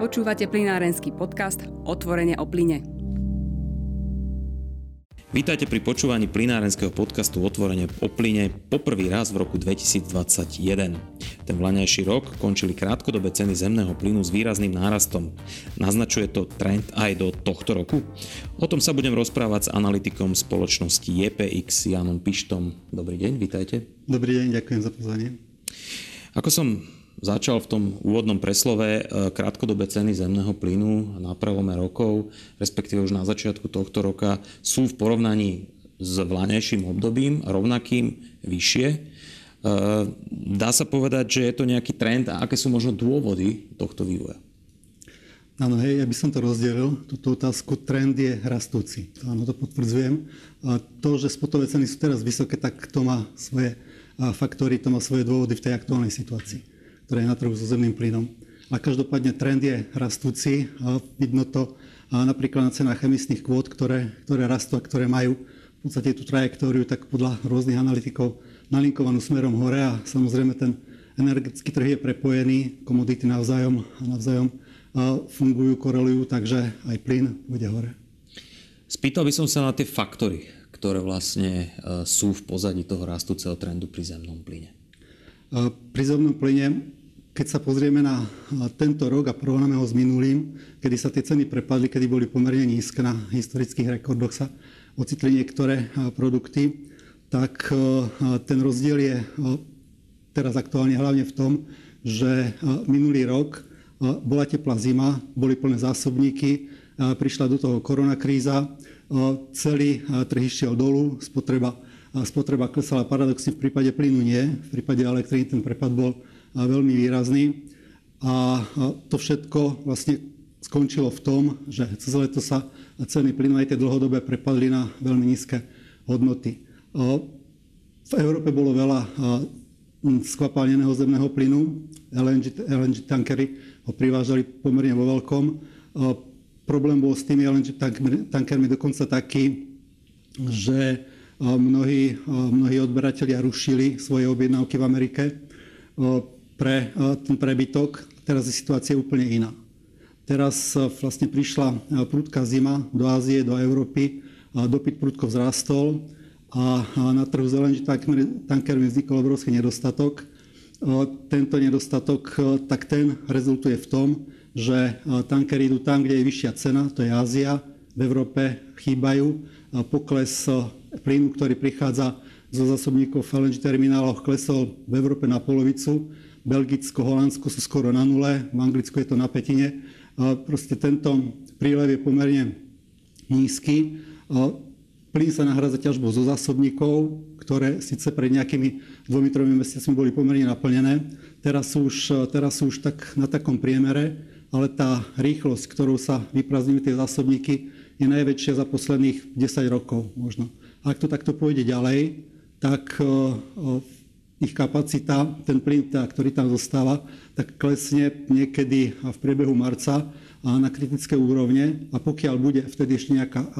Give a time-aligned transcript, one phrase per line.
[0.00, 2.80] Počúvate plinárenský podcast Otvorenie o plyne.
[5.28, 10.96] Vítajte pri počúvaní plinárenského podcastu Otvorenie o plyne poprvý raz v roku 2021.
[11.44, 15.36] Ten vlaňajší rok končili krátkodobé ceny zemného plynu s výrazným nárastom.
[15.76, 18.00] Naznačuje to trend aj do tohto roku?
[18.56, 22.88] O tom sa budem rozprávať s analytikom spoločnosti JPX Janom Pištom.
[22.88, 23.84] Dobrý deň, vítajte.
[24.08, 25.36] Dobrý deň, ďakujem za pozvanie.
[26.32, 26.88] Ako som
[27.20, 33.12] začal v tom úvodnom preslove e, krátkodobé ceny zemného plynu na prelome rokov, respektíve už
[33.12, 35.50] na začiatku tohto roka, sú v porovnaní
[36.00, 38.88] s vláňajším obdobím rovnakým vyššie.
[38.88, 38.98] E,
[40.56, 44.40] dá sa povedať, že je to nejaký trend a aké sú možno dôvody tohto vývoja?
[45.60, 47.76] Áno, hej, ja by som to rozdelil, túto otázku.
[47.84, 49.12] Trend je rastúci.
[49.28, 50.24] Áno, to potvrdzujem.
[51.04, 53.76] To, že spotové ceny sú teraz vysoké, tak to má svoje
[54.16, 56.79] faktory, to má svoje dôvody v tej aktuálnej situácii
[57.10, 58.30] ktoré je na trhu so zemným plynom.
[58.70, 60.70] A každopádne trend je rastúci.
[60.78, 61.74] A vidno to
[62.14, 66.86] napríklad na cenách emisných kvót, ktoré, ktoré rastú a ktoré majú v podstate tú trajektóriu
[66.86, 68.38] tak podľa rôznych analytikov
[68.70, 70.78] nalinkovanú smerom hore a samozrejme ten
[71.18, 74.46] energetický trh je prepojený, komodity navzájom, navzájom
[75.34, 77.90] fungujú, korelujú, takže aj plyn bude hore.
[78.86, 83.58] Spýtal by som sa na tie faktory, ktoré vlastne e, sú v pozadí toho rastúceho
[83.58, 84.70] trendu pri zemnom plyne.
[85.90, 86.90] Pri zemnom plyne
[87.40, 88.20] keď sa pozrieme na
[88.76, 92.68] tento rok a porovnáme ho s minulým, kedy sa tie ceny prepadli, kedy boli pomerne
[92.68, 94.52] nízke na historických rekordoch sa
[95.00, 95.88] ocitli niektoré
[96.20, 96.92] produkty,
[97.32, 97.72] tak
[98.44, 99.16] ten rozdiel je
[100.36, 101.52] teraz aktuálne hlavne v tom,
[102.04, 102.52] že
[102.84, 103.64] minulý rok
[104.20, 106.68] bola teplá zima, boli plné zásobníky,
[107.00, 108.68] prišla do toho koronakríza,
[109.56, 111.72] celý trh išiel dolu, spotreba,
[112.20, 116.12] spotreba klesala paradoxne, v prípade plynu nie, v prípade elektriny ten prepad bol
[116.54, 117.70] veľmi výrazný.
[118.20, 118.60] A
[119.08, 120.20] to všetko vlastne
[120.60, 122.68] skončilo v tom, že cez leto sa
[123.00, 125.64] ceny plynu aj tie dlhodobé prepadli na veľmi nízke
[126.04, 126.60] hodnoty.
[128.10, 129.00] V Európe bolo veľa
[130.04, 131.80] skvapalneného zemného plynu.
[132.12, 133.56] LNG, LNG tankery
[133.88, 135.44] ho privážali pomerne vo veľkom.
[136.68, 137.80] Problém bol s tými LNG
[138.28, 139.64] tankermi dokonca taký,
[140.36, 141.08] že
[141.40, 145.24] mnohí, mnohí odberatelia rušili svoje objednávky v Amerike
[146.60, 148.04] pre e, ten prebytok.
[148.28, 149.50] Teraz je situácia úplne iná.
[150.28, 154.20] Teraz e, vlastne prišla e, prudká zima do Ázie, do Európy,
[154.52, 156.02] dopyt prudko vzrastol
[156.50, 156.82] a
[157.14, 157.86] na trhu s LNG
[158.50, 160.26] tankermi vznikol obrovský nedostatok.
[161.30, 162.34] Tento nedostatok,
[162.66, 164.08] tak ten rezultuje v tom,
[164.50, 164.98] že
[165.30, 167.62] tankery idú tam, kde je vyššia cena, to je Ázia,
[167.94, 169.38] v Európe chýbajú.
[169.86, 170.50] Pokles
[171.06, 172.18] plynu, ktorý prichádza
[172.50, 176.10] zo zásobníkov v LNG termináloch, klesol v Európe na polovicu
[176.44, 179.84] Belgicko, Holandsko sú skoro na nule, v Anglicku je to na petine.
[180.48, 182.56] Proste tento prílev je pomerne
[183.28, 184.00] nízky.
[185.10, 188.80] Plyn sa nahrádza ťažbou zo zásobníkov, ktoré síce pred nejakými
[189.10, 191.02] dvomi, tromi mesiacmi boli pomerne naplnené.
[191.42, 194.22] Teraz sú, už, teraz sú už tak na takom priemere,
[194.54, 197.54] ale tá rýchlosť, ktorou sa vyprázdňujú tie zásobníky,
[198.00, 200.48] je najväčšia za posledných 10 rokov možno.
[200.86, 202.24] Ak to takto pôjde ďalej,
[202.62, 202.96] tak
[204.40, 207.04] ich kapacita, ten plyn, ktorý tam zostáva,
[207.36, 210.08] tak klesne niekedy v priebehu marca
[210.40, 213.52] na kritické úrovne a pokiaľ bude vtedy ešte nejaká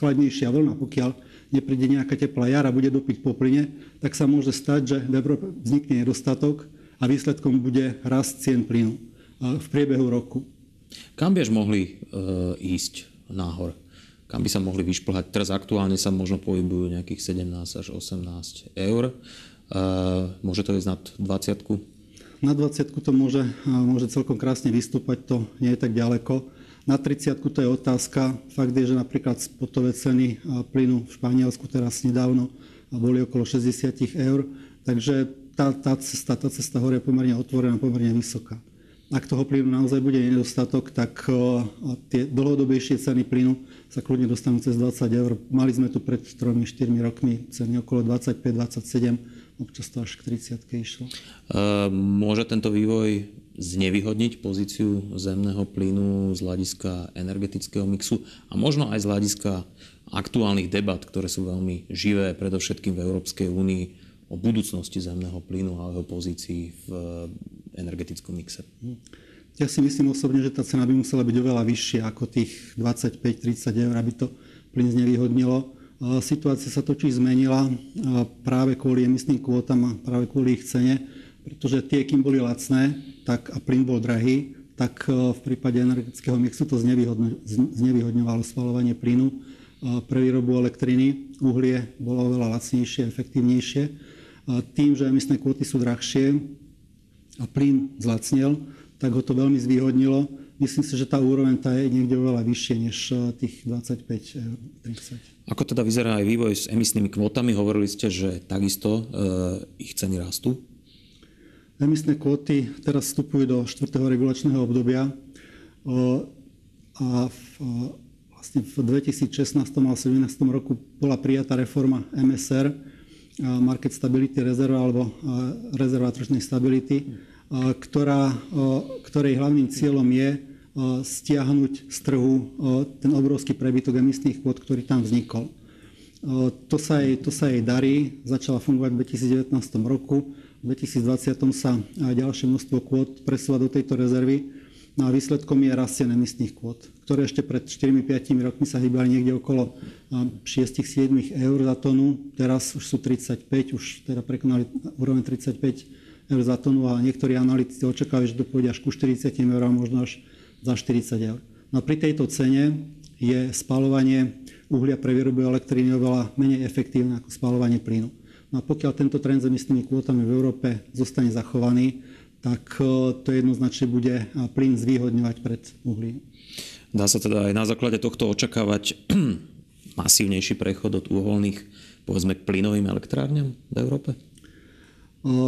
[0.00, 1.12] chladnejšia vlna, pokiaľ
[1.52, 3.68] nepríde nejaká teplá jara, bude dopyť po plyne,
[4.00, 6.64] tak sa môže stať, že v Európe vznikne nedostatok
[6.96, 8.96] a výsledkom bude rast cien plynu
[9.36, 10.48] v priebehu roku.
[11.12, 11.90] Kam by mohli e,
[12.56, 13.76] ísť náhor?
[14.32, 15.28] Kam by sa mohli vyšplhať?
[15.28, 17.52] Teraz aktuálne sa možno pohybujú nejakých 17
[17.84, 19.12] až 18 eur.
[20.44, 21.64] Môže to ísť nad 20?
[22.42, 26.44] Na 20 to môže, môže celkom krásne vystúpať, to nie je tak ďaleko.
[26.84, 28.34] Na 30 to je otázka.
[28.52, 30.42] Fakt je, že napríklad spotové ceny
[30.74, 32.50] plynu v Španielsku teraz nedávno
[32.90, 34.44] boli okolo 60 eur,
[34.84, 38.58] takže tá, tá, cesta, tá cesta hore je pomerne otvorená, pomerne vysoká.
[39.12, 41.28] Ak toho plynu naozaj bude nedostatok, tak
[42.08, 43.60] tie dlhodobejšie ceny plynu
[43.92, 45.36] sa kľudne dostanú cez 20 eur.
[45.52, 51.04] Mali sme tu pred 3-4 rokmi ceny okolo 25-27 občas to až k 30 išlo.
[51.92, 59.08] Môže tento vývoj znevýhodniť pozíciu zemného plynu z hľadiska energetického mixu a možno aj z
[59.12, 59.52] hľadiska
[60.12, 63.84] aktuálnych debat, ktoré sú veľmi živé, predovšetkým v Európskej únii,
[64.32, 66.90] o budúcnosti zemného plynu a jeho pozícii v
[67.76, 68.64] energetickom mixe.
[69.60, 73.84] Ja si myslím osobne, že tá cena by musela byť oveľa vyššia ako tých 25-30
[73.84, 74.32] eur, aby to
[74.72, 77.70] plyn znevýhodnilo Situácia sa totiž zmenila
[78.42, 80.98] práve kvôli emisným kvótam a práve kvôli ich cene,
[81.46, 86.66] pretože tie, kým boli lacné tak a plyn bol drahý, tak v prípade energetického mixu
[86.66, 89.30] to znevýhodňovalo spalovanie plynu
[90.10, 91.38] pre výrobu elektriny.
[91.38, 93.82] Uhlie bolo oveľa lacnejšie, efektívnejšie.
[94.74, 96.34] Tým, že emisné kvóty sú drahšie
[97.38, 98.58] a plyn zlacnel,
[98.98, 100.26] tak ho to veľmi zvýhodnilo.
[100.62, 105.50] Myslím si, že tá úroveň tá je niekde oveľa vyššie než tých 25-30.
[105.50, 107.50] Ako teda vyzerá aj vývoj s emisnými kvótami?
[107.50, 109.02] Hovorili ste, že takisto e,
[109.82, 110.62] ich ceny rastú?
[111.82, 113.90] Emisné kvóty teraz vstupujú do 4.
[113.90, 115.10] regulačného obdobia
[116.94, 117.42] a v,
[118.30, 122.70] vlastne v 2016 a 2017 roku bola prijatá reforma MSR,
[123.42, 125.10] Market Stability Reserve alebo
[125.74, 127.18] rezerva tržnej stability,
[127.82, 128.30] ktorá,
[129.10, 132.48] ktorej hlavným cieľom je stiahnuť z trhu
[133.04, 135.52] ten obrovský prebytok emisných kvót, ktorý tam vznikol.
[136.70, 138.98] To sa, jej, to sa jej darí, začala fungovať v
[139.50, 139.52] 2019
[139.84, 140.32] roku
[140.62, 144.54] v 2020 sa ďalšie množstvo kvót presúva do tejto rezervy.
[144.94, 148.06] No a výsledkom je rastie emisných kvót, ktoré ešte pred 4-5
[148.46, 149.74] rokmi sa hýbali niekde okolo
[150.46, 152.30] 6-7 eur za tonu.
[152.38, 154.70] Teraz už sú 35, už teda prekonali
[155.02, 159.34] úroveň 35 eur za tonu a niektorí analytici očakávajú, že to pôjde až ku 40
[159.34, 160.22] eur možno až
[160.62, 161.40] za 40 eur.
[161.74, 162.88] No pri tejto cene
[163.18, 164.34] je spalovanie
[164.72, 168.08] uhlia pre výrobu elektriny oveľa menej efektívne ako spalovanie plynu.
[168.52, 172.04] No a pokiaľ tento trend s emisnými kvótami v Európe zostane zachovaný,
[172.44, 176.20] tak e, to jednoznačne bude plyn zvýhodňovať pred uhlím.
[176.92, 178.98] Dá sa teda aj na základe tohto očakávať
[180.00, 181.64] masívnejší prechod od uholných
[182.04, 184.10] povedzme k plynovým elektrárňam v Európe?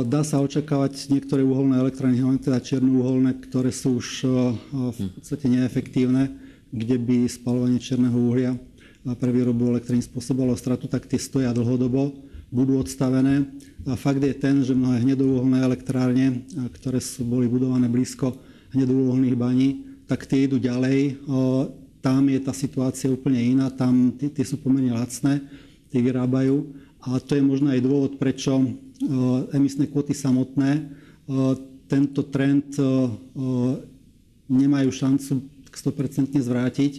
[0.06, 4.22] Dá sa očakávať niektoré uholné elektrárne, hlavne teda černouholné, ktoré sú už
[4.70, 6.30] v podstate neefektívne,
[6.70, 8.54] kde by spalovanie černého uhlia
[9.18, 12.14] pre výrobu elektrín spôsobovalo stratu, tak tie stoja dlhodobo
[12.54, 13.50] budú odstavené.
[13.82, 16.46] A fakt je ten, že mnohé hnedouholné elektrárne,
[16.78, 18.30] ktoré sú, boli budované blízko
[18.78, 19.68] hnedouholných baní,
[20.06, 21.18] tak tie idú ďalej.
[21.98, 25.42] Tam je tá situácia úplne iná, tam tie sú pomerne lacné,
[25.90, 26.62] tie vyrábajú.
[27.02, 28.70] A to je možno aj dôvod, prečo
[29.50, 30.90] emisné kvoty samotné
[31.90, 32.76] tento trend
[34.46, 35.40] nemajú šancu
[35.72, 36.92] 100% zvrátiť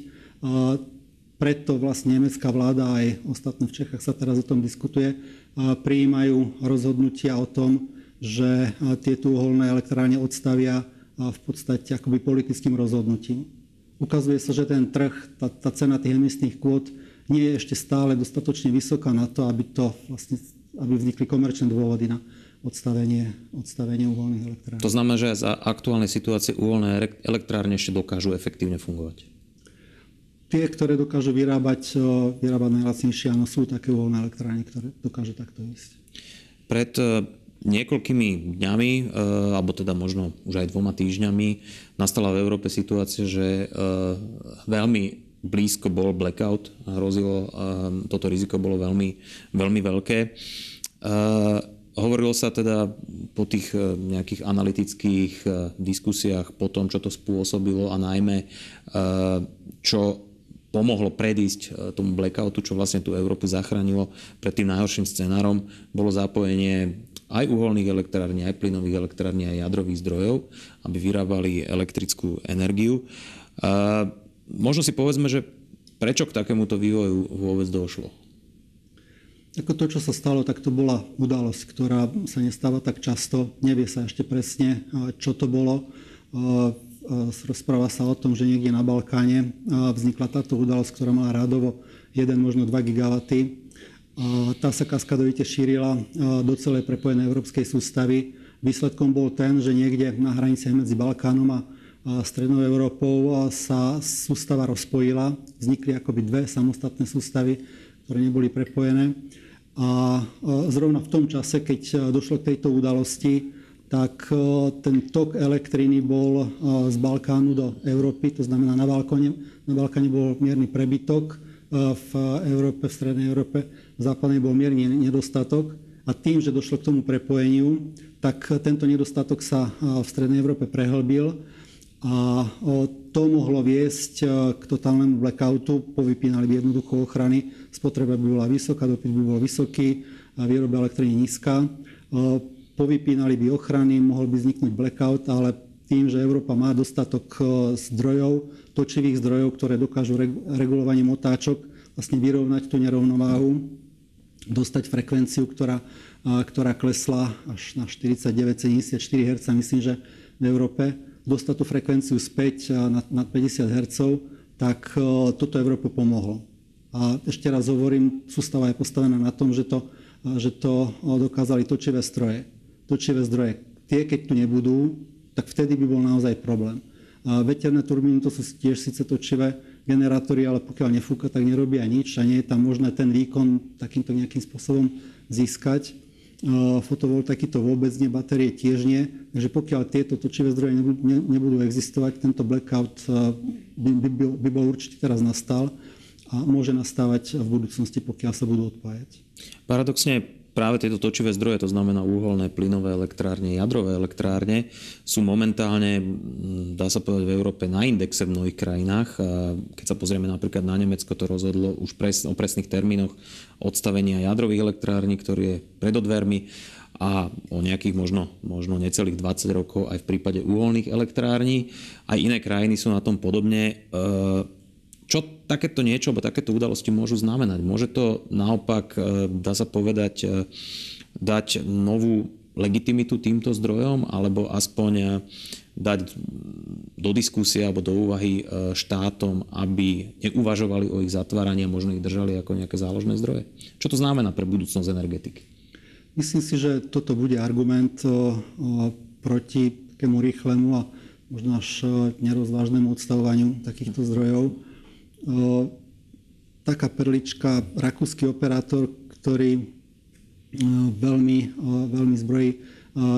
[1.36, 5.20] preto vlastne nemecká vláda aj ostatné v Čechách sa teraz o tom diskutuje,
[5.56, 7.92] prijímajú rozhodnutia o tom,
[8.24, 8.72] že
[9.04, 13.48] tieto uholné elektrárne odstavia v podstate akoby politickým rozhodnutím.
[14.00, 16.92] Ukazuje sa, že ten trh, tá, tá cena tých emisných kvót
[17.32, 20.36] nie je ešte stále dostatočne vysoká na to, aby, to vlastne,
[20.80, 22.20] aby vznikli komerčné dôvody na
[22.66, 24.82] odstavenie, odstavenie uholných elektrární.
[24.82, 29.30] To znamená, že za aktuálnej situácie uholné elektrárne ešte dokážu efektívne fungovať?
[30.50, 31.98] Tie, ktoré dokážu vyrábať,
[32.42, 35.98] vyrábať najlacnejšie, áno, sú také uholné elektrárne, ktoré dokážu takto ísť.
[36.70, 37.06] Pred e,
[37.66, 39.04] niekoľkými dňami, e,
[39.58, 41.66] alebo teda možno už aj dvoma týždňami,
[41.98, 43.78] nastala v Európe situácia, že e,
[44.70, 47.46] veľmi blízko bol blackout, hrozilo,
[48.10, 49.10] toto riziko bolo veľmi,
[49.54, 50.18] veľmi veľké.
[51.96, 52.90] Hovorilo sa teda
[53.38, 55.34] po tých nejakých analytických
[55.78, 58.50] diskusiách po tom, čo to spôsobilo a najmä
[59.86, 60.26] čo
[60.76, 64.12] pomohlo predísť e, tomu blackoutu, čo vlastne tú Európu zachránilo
[64.44, 65.64] pred tým najhorším scenárom,
[65.96, 67.00] bolo zapojenie
[67.32, 70.36] aj uholných elektrární, aj plynových elektrární, aj jadrových zdrojov,
[70.84, 73.08] aby vyrábali elektrickú energiu.
[74.50, 75.46] Možno si povedzme, že
[76.02, 78.12] prečo k takémuto vývoju vôbec došlo?
[79.56, 83.56] Ako to, čo sa stalo, tak to bola udalosť, ktorá sa nestáva tak často.
[83.64, 84.84] Nevie sa ešte presne,
[85.16, 85.88] čo to bolo.
[87.48, 92.36] Rozpráva sa o tom, že niekde na Balkáne vznikla táto udalosť, ktorá mala rádovo 1,
[92.36, 93.64] možno 2 gigawaty.
[94.60, 96.04] Tá sa kaskadovite šírila
[96.44, 98.36] do celej prepojenej európskej sústavy.
[98.60, 101.64] Výsledkom bol ten, že niekde na hranici medzi Balkánom a
[102.06, 105.34] Strednou Európou sa sústava rozpojila.
[105.58, 107.66] Vznikli akoby dve samostatné sústavy,
[108.06, 109.18] ktoré neboli prepojené.
[109.74, 110.22] A
[110.70, 114.36] zrovna v tom čase, keď došlo k tejto udalosti, tak e,
[114.82, 116.48] ten tok elektriny bol e,
[116.90, 121.38] z Balkánu do Európy, to znamená na Balkáne, na Balkáne bol mierny prebytok, e,
[121.94, 122.10] v
[122.50, 127.00] Európe, v Strednej Európe, v západnej bol mierny nedostatok a tým, že došlo k tomu
[127.06, 131.46] prepojeniu, tak tento nedostatok sa v Strednej Európe prehlbil
[132.04, 132.44] a
[133.16, 134.28] to mohlo viesť
[134.60, 140.04] k totálnemu blackoutu, povypínali by jednoducho ochrany, spotreba by bola vysoká, dopyt by bol vysoký,
[140.38, 141.66] výroba elektriny nízka.
[142.76, 145.56] Povypínali by ochrany, mohol by vzniknúť blackout, ale
[145.88, 147.44] tým, že Európa má dostatok e,
[147.78, 150.18] zdrojov, točivých zdrojov, ktoré dokážu
[150.50, 151.62] regulovaním otáčok
[151.94, 153.70] vlastne vyrovnať tú nerovnováhu,
[154.50, 155.80] dostať frekvenciu, ktorá,
[156.26, 159.94] ktorá klesla až na 49-74 Hz, myslím, že
[160.36, 160.92] v Európe,
[161.26, 163.98] dostať tú frekvenciu späť nad, nad 50 Hz,
[164.56, 164.94] tak
[165.36, 166.46] toto Európu pomohlo.
[166.96, 169.84] A ešte raz hovorím, sústava je postavená na tom, že to,
[170.40, 172.48] že to dokázali točivé stroje.
[172.88, 173.60] Točivé zdroje.
[173.92, 174.96] Tie, keď tu nebudú,
[175.36, 176.80] tak vtedy by bol naozaj problém.
[177.26, 182.16] A veterné turbíny to sú tiež síce točivé generátory, ale pokiaľ nefúka, tak nerobia nič
[182.16, 184.88] a nie je tam možné ten výkon takýmto nejakým spôsobom
[185.28, 185.98] získať.
[186.84, 189.08] Fotovoltaiky to vôbec nie, batérie tiež nie.
[189.32, 190.76] Takže pokiaľ tieto točivé zdroje
[191.08, 193.08] nebudú existovať, tento blackout
[193.80, 195.72] by, by, by bol určite teraz nastal
[196.28, 199.24] a môže nastávať v budúcnosti, pokiaľ sa budú odpájať.
[199.70, 204.72] Paradoxne práve tieto točivé zdroje, to znamená uholné, plynové elektrárne, jadrové elektrárne,
[205.04, 206.00] sú momentálne,
[206.80, 209.20] dá sa povedať, v Európe na indexe v mnohých krajinách.
[209.76, 213.12] Keď sa pozrieme napríklad na Nemecko, to rozhodlo už pres, o presných termínoch
[213.60, 216.48] odstavenia jadrových elektrární, ktorý je pred odvermi
[216.96, 221.76] a o nejakých možno, možno necelých 20 rokov aj v prípade uholných elektrární.
[222.08, 223.64] Aj iné krajiny sú na tom podobne.
[223.68, 224.04] E,
[225.06, 227.62] čo takéto niečo, alebo takéto udalosti môžu znamenať?
[227.62, 230.30] Môže to naopak, e, dá sa povedať, e,
[231.22, 235.06] dať novú legitimitu týmto zdrojom, alebo aspoň e,
[235.76, 236.18] dať
[236.96, 242.40] do diskusie alebo do úvahy štátom, aby neuvažovali o ich zatváraní a možno ich držali
[242.40, 243.44] ako nejaké záložné zdroje?
[243.76, 245.44] Čo to znamená pre budúcnosť energetiky?
[246.16, 248.00] Myslím si, že toto bude argument
[249.20, 250.82] proti takému rýchlemu a
[251.28, 251.70] možno až
[252.24, 254.56] nerozvážnemu odstavovaniu takýchto zdrojov
[256.66, 258.90] taká perlička, rakúsky operátor,
[259.22, 259.70] ktorý
[261.02, 261.40] veľmi,
[261.92, 262.52] veľmi zbrojí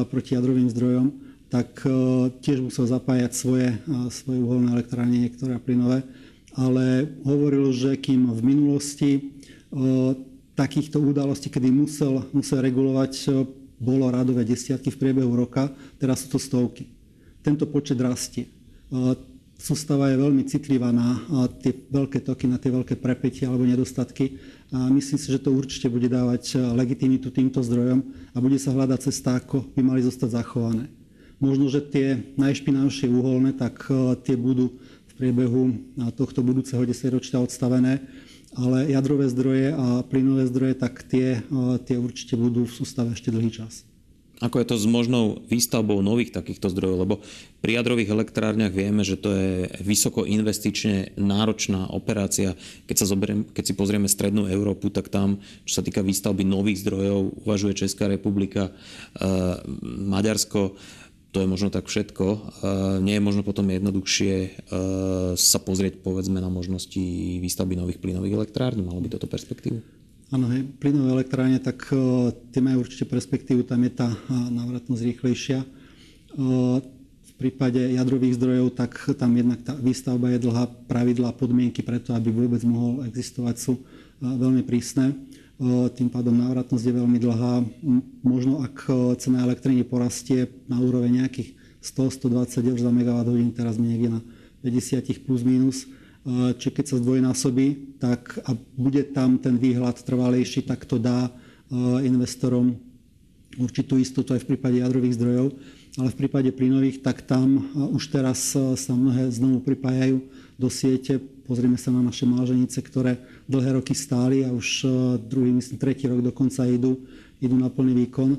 [0.10, 1.08] proti jadrovým zdrojom,
[1.48, 1.84] tak
[2.44, 3.78] tiež musel zapájať svoje,
[4.12, 6.04] svoje uholné elektrárne, niektoré plynové,
[6.58, 9.12] ale hovoril, že kým v minulosti
[10.58, 13.32] takýchto udalostí, kedy musel, musel regulovať,
[13.78, 15.70] bolo radové desiatky v priebehu roka,
[16.02, 16.90] teraz sú to stovky.
[17.46, 18.50] Tento počet rastie
[19.58, 21.18] sústava je veľmi citlivá na
[21.60, 24.38] tie veľké toky, na tie veľké prepätia alebo nedostatky.
[24.70, 29.00] A myslím si, že to určite bude dávať legitimitu týmto zdrojom a bude sa hľadať
[29.10, 30.92] cesta, ako by mali zostať zachované.
[31.40, 33.88] Možno, že tie najšpinavšie uholné, tak
[34.28, 34.76] tie budú
[35.08, 35.64] v priebehu
[36.20, 38.04] tohto budúceho desaťročia odstavené,
[38.60, 41.40] ale jadrové zdroje a plynové zdroje, tak tie,
[41.88, 43.87] tie určite budú v sústave ešte dlhý čas.
[44.38, 46.98] Ako je to s možnou výstavbou nových takýchto zdrojov?
[47.02, 47.16] Lebo
[47.58, 52.54] pri jadrových elektrárniach vieme, že to je vysoko investične náročná operácia.
[52.86, 56.86] Keď, sa zoberiem, keď si pozrieme strednú Európu, tak tam, čo sa týka výstavby nových
[56.86, 60.78] zdrojov, uvažuje Česká republika, eh, Maďarsko,
[61.34, 62.26] to je možno tak všetko.
[62.26, 62.40] Eh,
[63.02, 64.50] nie je možno potom jednoduchšie eh,
[65.34, 67.02] sa pozrieť povedzme na možnosti
[67.42, 68.86] výstavby nových plynových elektrární?
[68.86, 69.97] Malo by toto perspektívu?
[70.28, 75.00] Áno, hej, plynové elektrárne, tak uh, tie majú určite perspektívu, tam je tá uh, návratnosť
[75.00, 75.64] rýchlejšia.
[76.36, 82.12] Uh, v prípade jadrových zdrojov, tak tam jednak tá výstavba je dlhá, pravidlá, podmienky preto,
[82.12, 83.80] aby vôbec mohol existovať, sú
[84.20, 85.14] veľmi prísne.
[85.94, 87.62] Tým pádom návratnosť je veľmi dlhá.
[88.26, 88.90] Možno ak
[89.22, 91.54] cena elektriny porastie na úroveň nejakých
[91.86, 94.22] 100-120 eur za megawatt hodín, teraz niekde na
[94.66, 95.86] 50 plus minus,
[96.60, 101.32] či keď sa zdvojnásobí, tak a bude tam ten výhľad trvalejší, tak to dá
[102.04, 102.76] investorom
[103.56, 105.56] určitú istotu aj v prípade jadrových zdrojov,
[105.98, 110.22] ale v prípade plynových, tak tam už teraz sa mnohé znovu pripájajú
[110.60, 111.18] do siete.
[111.48, 113.18] Pozrieme sa na naše máženice, ktoré
[113.48, 114.84] dlhé roky stáli a už
[115.32, 117.02] druhý, myslím, tretí rok dokonca idú,
[117.40, 118.36] idú na plný výkon.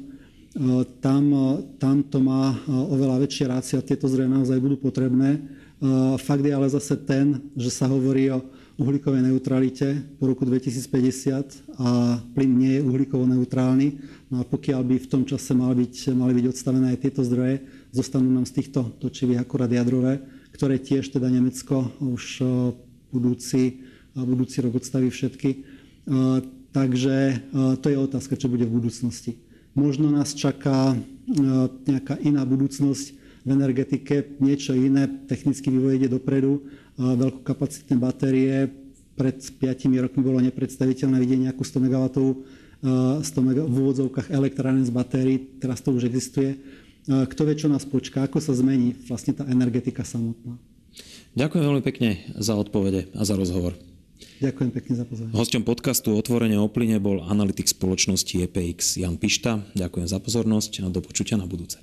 [1.00, 1.24] Tam,
[1.80, 5.40] tam to má oveľa väčšie rácie a tieto zdroje naozaj budú potrebné
[6.18, 8.42] Fakt je ale zase ten, že sa hovorí o
[8.78, 13.98] uhlíkovej neutralite po roku 2050 a plyn nie je uhlíkovo neutrálny.
[14.30, 17.62] No a pokiaľ by v tom čase mali byť, mali byť odstavené aj tieto zdroje,
[17.90, 20.22] zostanú nám z týchto točivých akurát jadrové,
[20.54, 22.42] ktoré tiež teda Nemecko už
[23.10, 25.50] budúci, budúci rok odstaví všetky.
[26.74, 27.16] Takže
[27.82, 29.42] to je otázka, čo bude v budúcnosti.
[29.78, 30.94] Možno nás čaká
[31.86, 33.14] nejaká iná budúcnosť,
[33.48, 36.68] v energetike niečo iné, technický vývoj ide dopredu,
[37.00, 38.68] veľkokapacitné batérie,
[39.16, 42.04] pred 5 rokmi bolo nepredstaviteľné vidieť nejakú 100 MW
[42.78, 46.54] 100 MW v úvodzovkách elektráren z batérií, teraz to už existuje.
[47.08, 50.60] Kto vie, čo nás počká, ako sa zmení vlastne tá energetika samotná.
[51.34, 53.74] Ďakujem veľmi pekne za odpovede a za rozhovor.
[54.38, 55.34] Ďakujem pekne za pozornosť.
[55.34, 59.66] Hosťom podcastu Otvorenie o plyne bol analytik spoločnosti EPX Jan Pišta.
[59.74, 61.82] Ďakujem za pozornosť a do počutia na budúce.